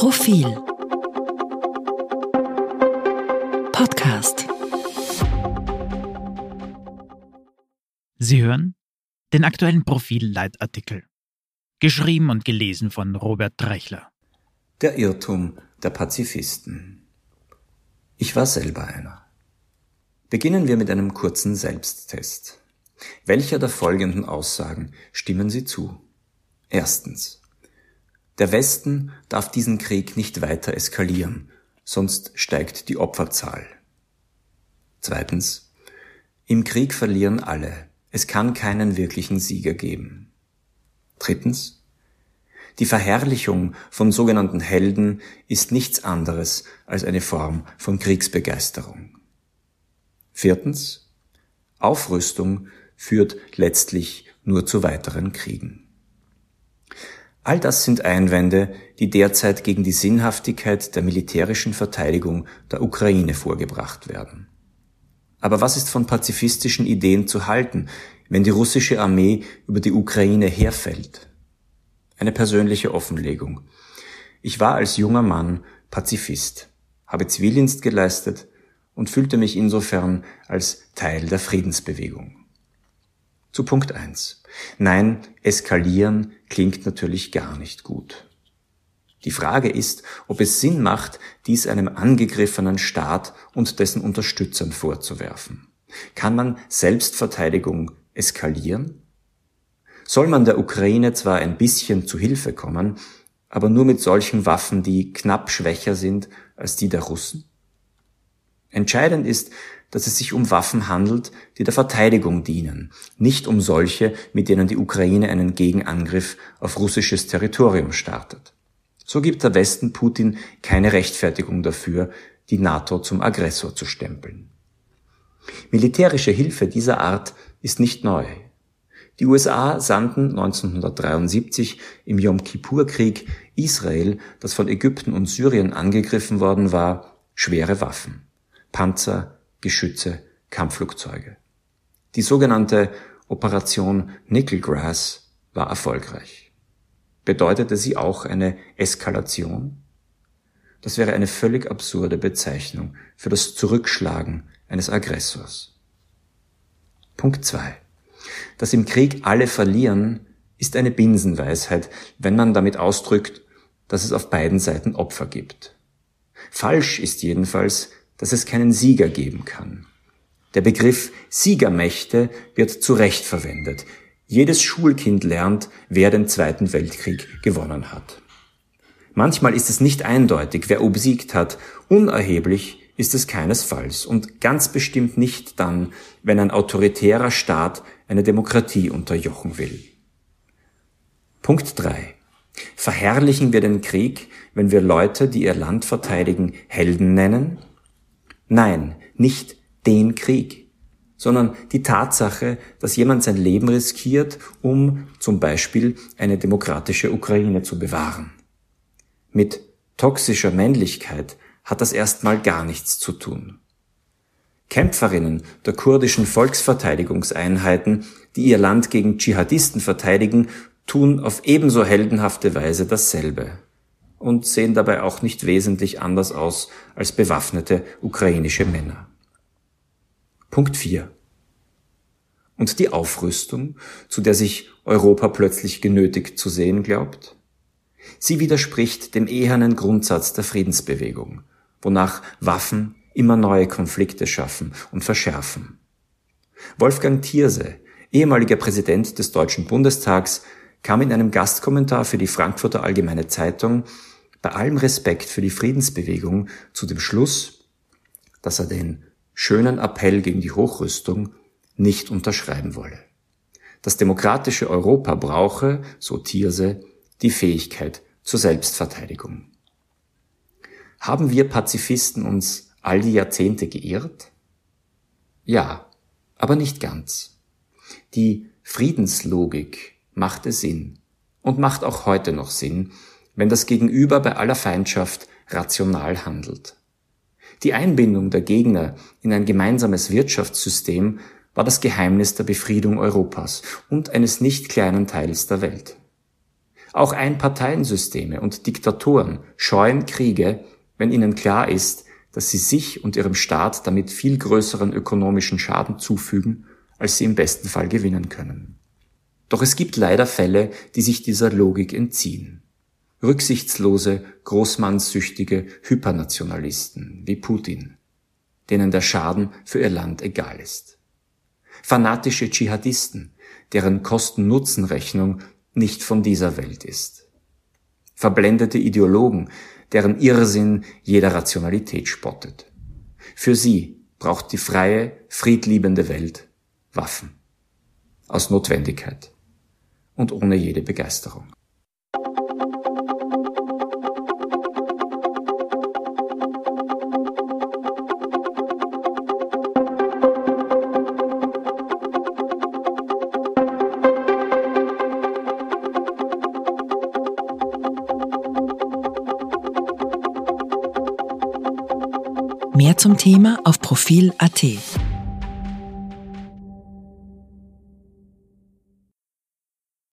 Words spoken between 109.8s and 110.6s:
dass es sich um